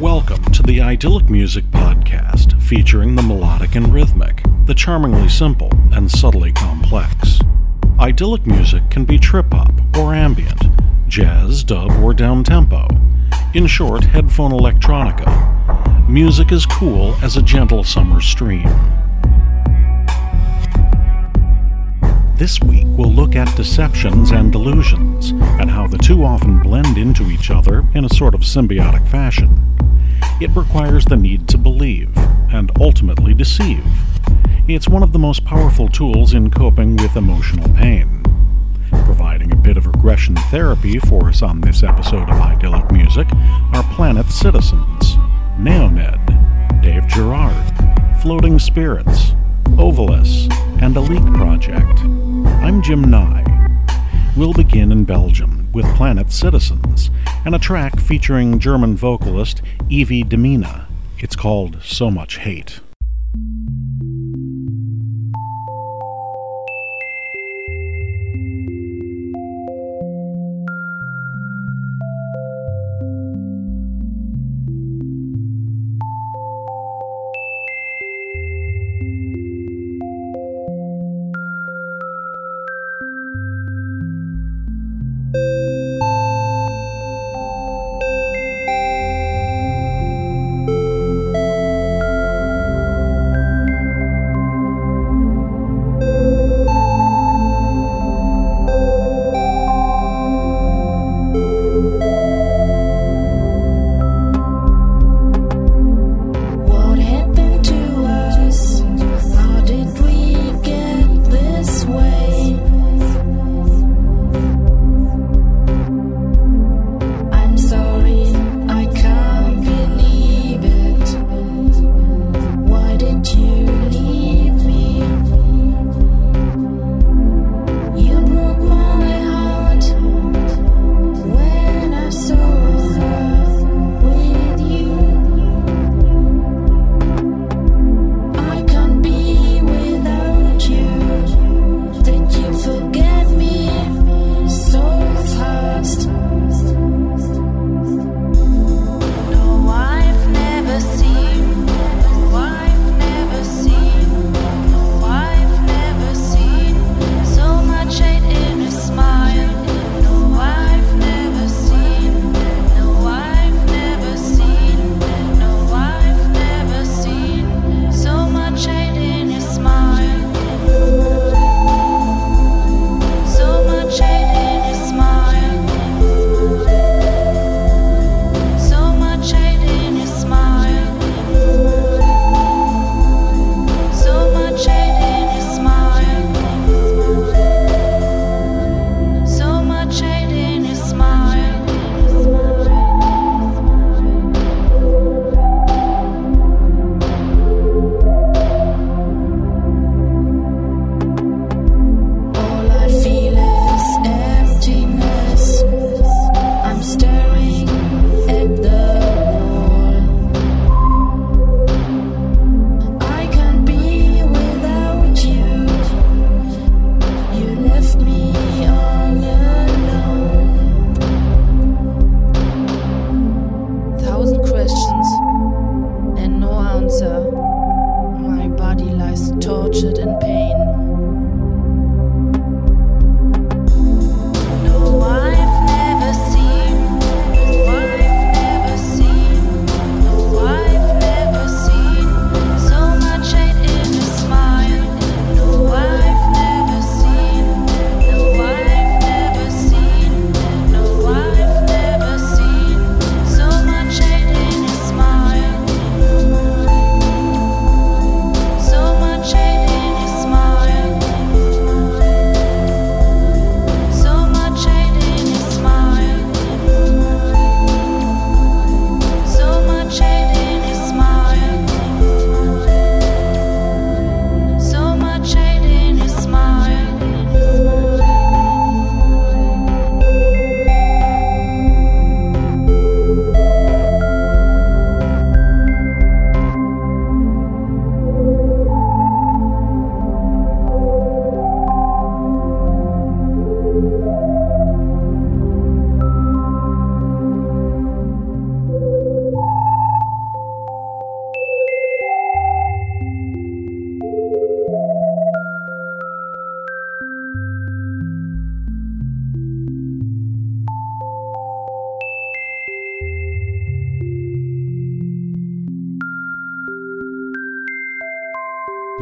Welcome 0.00 0.42
to 0.52 0.62
the 0.62 0.80
Idyllic 0.80 1.28
Music 1.28 1.64
Podcast, 1.66 2.58
featuring 2.62 3.16
the 3.16 3.22
melodic 3.22 3.74
and 3.74 3.92
rhythmic, 3.92 4.42
the 4.64 4.74
charmingly 4.74 5.28
simple 5.28 5.70
and 5.92 6.10
subtly 6.10 6.52
complex. 6.52 7.38
Idyllic 7.98 8.46
music 8.46 8.88
can 8.88 9.04
be 9.04 9.18
trip 9.18 9.52
hop 9.52 9.72
or 9.98 10.14
ambient, 10.14 10.62
jazz, 11.06 11.62
dub, 11.62 11.90
or 12.02 12.14
down 12.14 12.44
tempo. 12.44 12.88
In 13.52 13.66
short, 13.66 14.04
headphone 14.04 14.52
electronica. 14.52 16.08
Music 16.08 16.50
is 16.50 16.64
cool 16.64 17.14
as 17.22 17.36
a 17.36 17.42
gentle 17.42 17.84
summer 17.84 18.22
stream. 18.22 18.68
This 22.40 22.58
week, 22.62 22.86
we'll 22.86 23.12
look 23.12 23.36
at 23.36 23.54
deceptions 23.54 24.30
and 24.30 24.50
delusions, 24.50 25.32
and 25.60 25.70
how 25.70 25.86
the 25.86 25.98
two 25.98 26.24
often 26.24 26.58
blend 26.58 26.96
into 26.96 27.24
each 27.24 27.50
other 27.50 27.86
in 27.94 28.06
a 28.06 28.08
sort 28.08 28.34
of 28.34 28.40
symbiotic 28.40 29.06
fashion. 29.08 29.76
It 30.40 30.48
requires 30.56 31.04
the 31.04 31.18
need 31.18 31.48
to 31.48 31.58
believe, 31.58 32.08
and 32.50 32.72
ultimately 32.80 33.34
deceive. 33.34 33.84
It's 34.66 34.88
one 34.88 35.02
of 35.02 35.12
the 35.12 35.18
most 35.18 35.44
powerful 35.44 35.86
tools 35.86 36.32
in 36.32 36.50
coping 36.50 36.96
with 36.96 37.14
emotional 37.14 37.68
pain. 37.74 38.22
Providing 39.04 39.52
a 39.52 39.56
bit 39.56 39.76
of 39.76 39.86
regression 39.86 40.34
therapy 40.34 40.98
for 40.98 41.28
us 41.28 41.42
on 41.42 41.60
this 41.60 41.82
episode 41.82 42.30
of 42.30 42.40
Idyllic 42.40 42.90
Music 42.90 43.26
are 43.74 43.82
Planet 43.92 44.30
Citizens, 44.30 45.16
Neoned, 45.58 46.82
Dave 46.82 47.06
Gerard, 47.06 47.74
Floating 48.22 48.58
Spirits, 48.58 49.32
Ovalis, 49.76 50.48
and 50.82 50.96
a 50.96 51.00
Leak 51.00 51.24
Project. 51.34 52.00
I'm 52.62 52.80
Jim 52.82 53.02
Nye. 53.02 53.44
We'll 54.34 54.54
begin 54.54 54.90
in 54.90 55.04
Belgium 55.04 55.70
with 55.72 55.84
Planet 55.94 56.32
Citizens 56.32 57.10
and 57.44 57.54
a 57.54 57.58
track 57.58 58.00
featuring 58.00 58.58
German 58.58 58.96
vocalist 58.96 59.60
Evie 59.90 60.24
Demina. 60.24 60.86
It's 61.18 61.36
called 61.36 61.82
So 61.82 62.10
Much 62.10 62.38
Hate. 62.38 62.80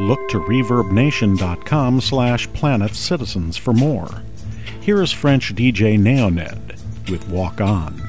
Look 0.09 0.27
to 0.27 0.39
reverbnation.com 0.39 2.01
slash 2.01 2.49
planetcitizens 2.49 3.59
for 3.59 3.73
more. 3.73 4.23
Here 4.81 5.03
is 5.03 5.11
French 5.11 5.53
DJ 5.53 5.99
Neoned 5.99 6.79
with 7.11 7.29
Walk 7.29 7.61
On. 7.61 8.08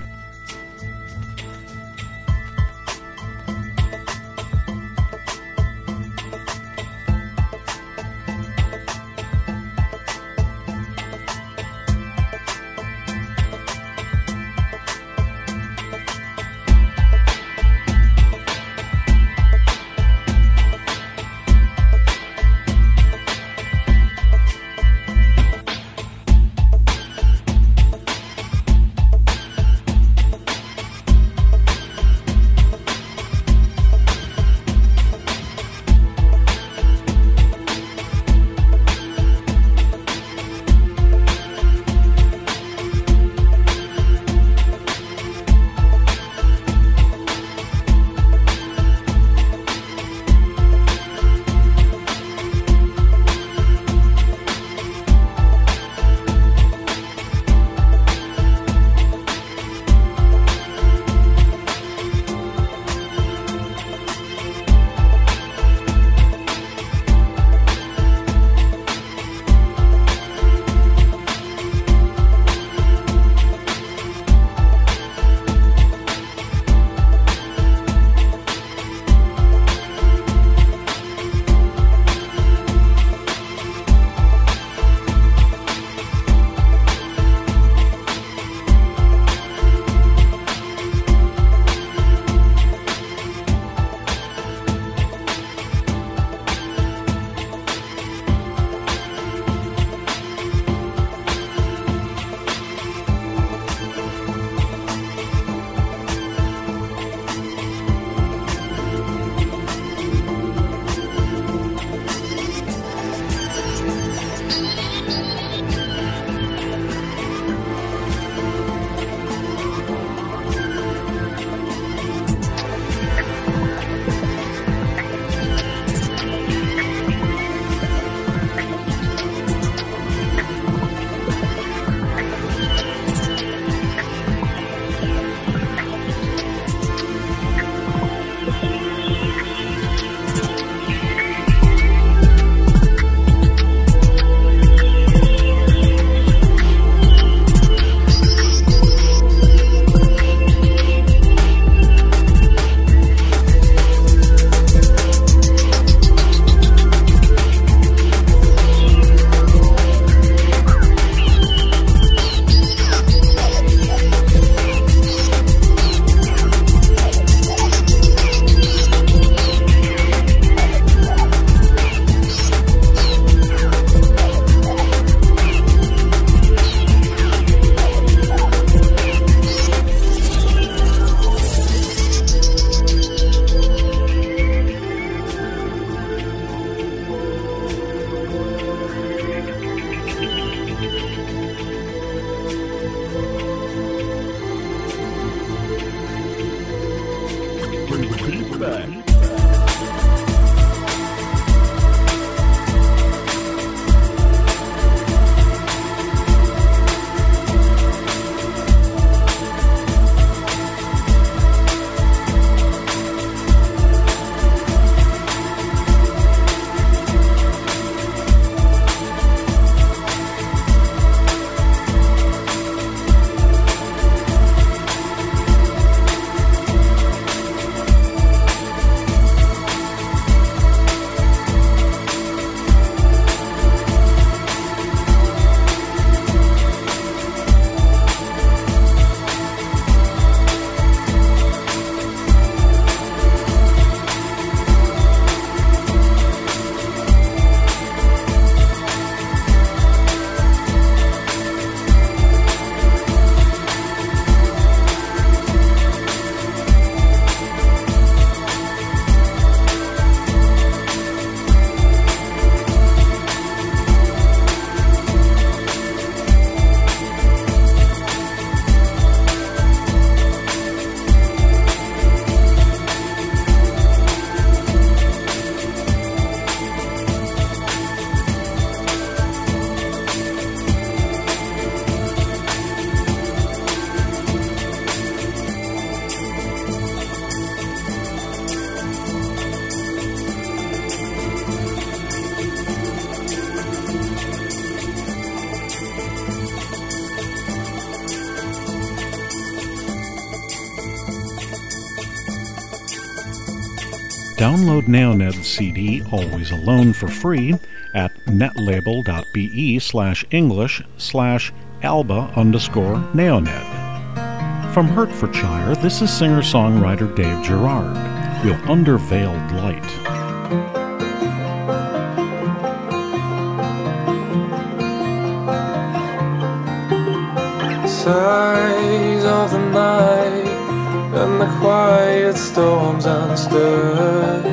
back. 198.61 199.10
Download 304.40 304.88
Neoned's 304.88 305.47
CD 305.47 306.02
Always 306.11 306.50
Alone 306.50 306.94
for 306.94 307.09
free 307.09 307.56
at 307.92 308.11
netlabel.be 308.25 309.78
slash 309.78 310.25
English 310.30 310.82
slash 310.97 311.52
alba 311.82 312.32
underscore 312.35 312.97
neoned. 313.12 313.52
From 314.73 314.88
Hertfordshire, 314.88 315.75
this 315.75 316.00
is 316.00 316.11
singer-songwriter 316.11 317.14
Dave 317.14 317.44
Gerard 317.44 317.92
with 318.42 318.56
Underveiled 318.62 319.52
Light. 319.61 319.85
Sighs 327.87 329.25
of 329.26 329.50
the 329.50 329.70
night 329.70 330.50
and 331.12 331.40
the 331.40 331.47
quiet 331.59 332.37
storms 332.37 333.05
unstirred, 333.05 334.45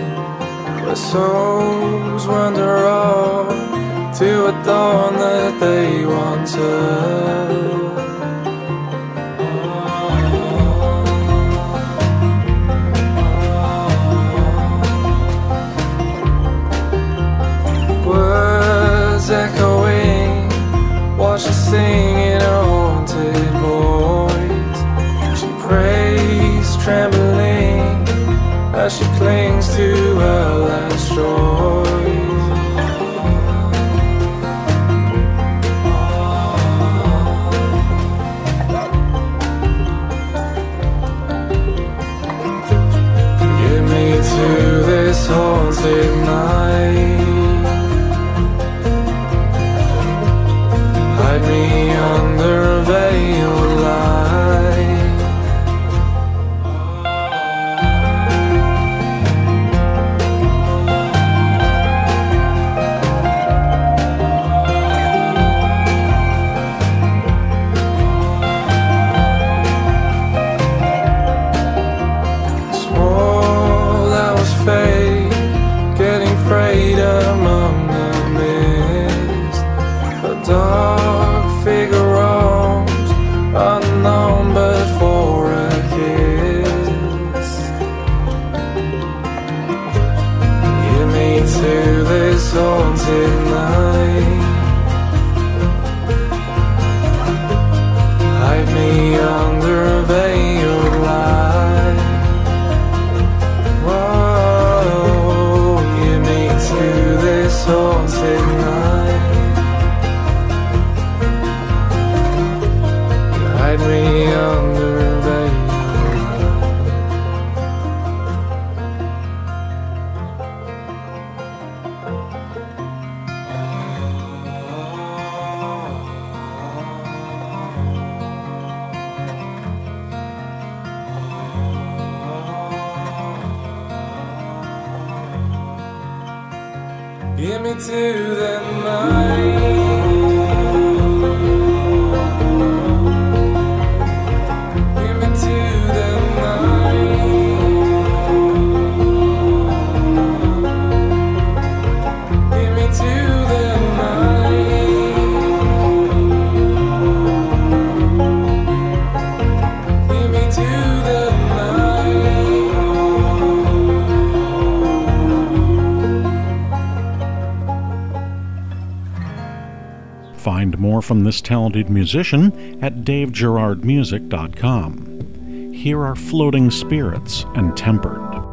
where 0.81 0.95
souls 0.95 2.27
wander 2.27 2.87
on 2.87 4.13
to 4.15 4.47
a 4.47 4.51
dawn 4.65 5.13
that 5.13 5.59
they 5.59 6.01
heard. 6.01 7.57
Words 18.05 19.29
echoing, 19.29 19.66
to 29.77 30.15
her 30.15 30.55
last 30.65 31.13
joys. 31.13 31.76
Me 137.61 137.73
to 137.73 137.79
the 137.79 138.59
night. 138.83 139.26
From 171.07 171.23
this 171.23 171.41
talented 171.41 171.89
musician 171.89 172.77
at 172.83 173.05
davegerardmusic.com. 173.05 175.73
Here 175.73 176.03
are 176.03 176.15
Floating 176.15 176.69
Spirits 176.69 177.45
and 177.55 177.75
Tempered. 177.77 178.46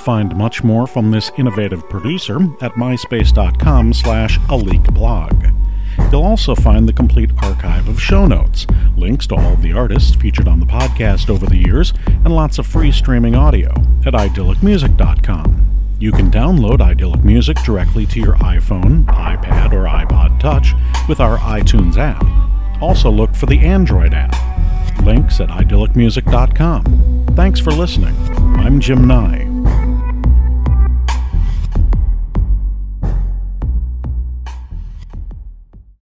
Find 0.07 0.33
much 0.37 0.63
more 0.63 0.87
from 0.87 1.11
this 1.11 1.33
innovative 1.37 1.89
producer 1.89 2.35
at 2.61 2.71
myspace.com 2.75 3.91
slash 3.91 4.39
blog. 4.47 5.45
You'll 6.09 6.23
also 6.23 6.55
find 6.55 6.87
the 6.87 6.93
complete 6.93 7.29
archive 7.43 7.89
of 7.89 8.01
show 8.01 8.25
notes, 8.25 8.65
links 8.95 9.27
to 9.27 9.35
all 9.35 9.51
of 9.51 9.61
the 9.61 9.73
artists 9.73 10.15
featured 10.15 10.47
on 10.47 10.61
the 10.61 10.65
podcast 10.65 11.29
over 11.29 11.45
the 11.45 11.57
years, 11.57 11.93
and 12.07 12.29
lots 12.29 12.57
of 12.57 12.65
free 12.65 12.89
streaming 12.89 13.35
audio 13.35 13.71
at 14.05 14.13
idyllicmusic.com. 14.13 15.97
You 15.99 16.13
can 16.13 16.31
download 16.31 16.79
Idyllic 16.79 17.25
Music 17.25 17.57
directly 17.65 18.05
to 18.05 18.21
your 18.21 18.35
iPhone, 18.35 19.03
iPad, 19.07 19.73
or 19.73 19.87
iPod 19.87 20.39
Touch 20.39 20.73
with 21.09 21.19
our 21.19 21.37
iTunes 21.39 21.97
app. 21.97 22.23
Also 22.81 23.11
look 23.11 23.35
for 23.35 23.47
the 23.47 23.59
Android 23.59 24.13
app. 24.13 24.33
Links 25.03 25.41
at 25.41 25.49
idyllicmusic.com. 25.49 27.25
Thanks 27.35 27.59
for 27.59 27.71
listening. 27.71 28.15
I'm 28.57 28.79
Jim 28.79 29.05
Nye. 29.05 29.86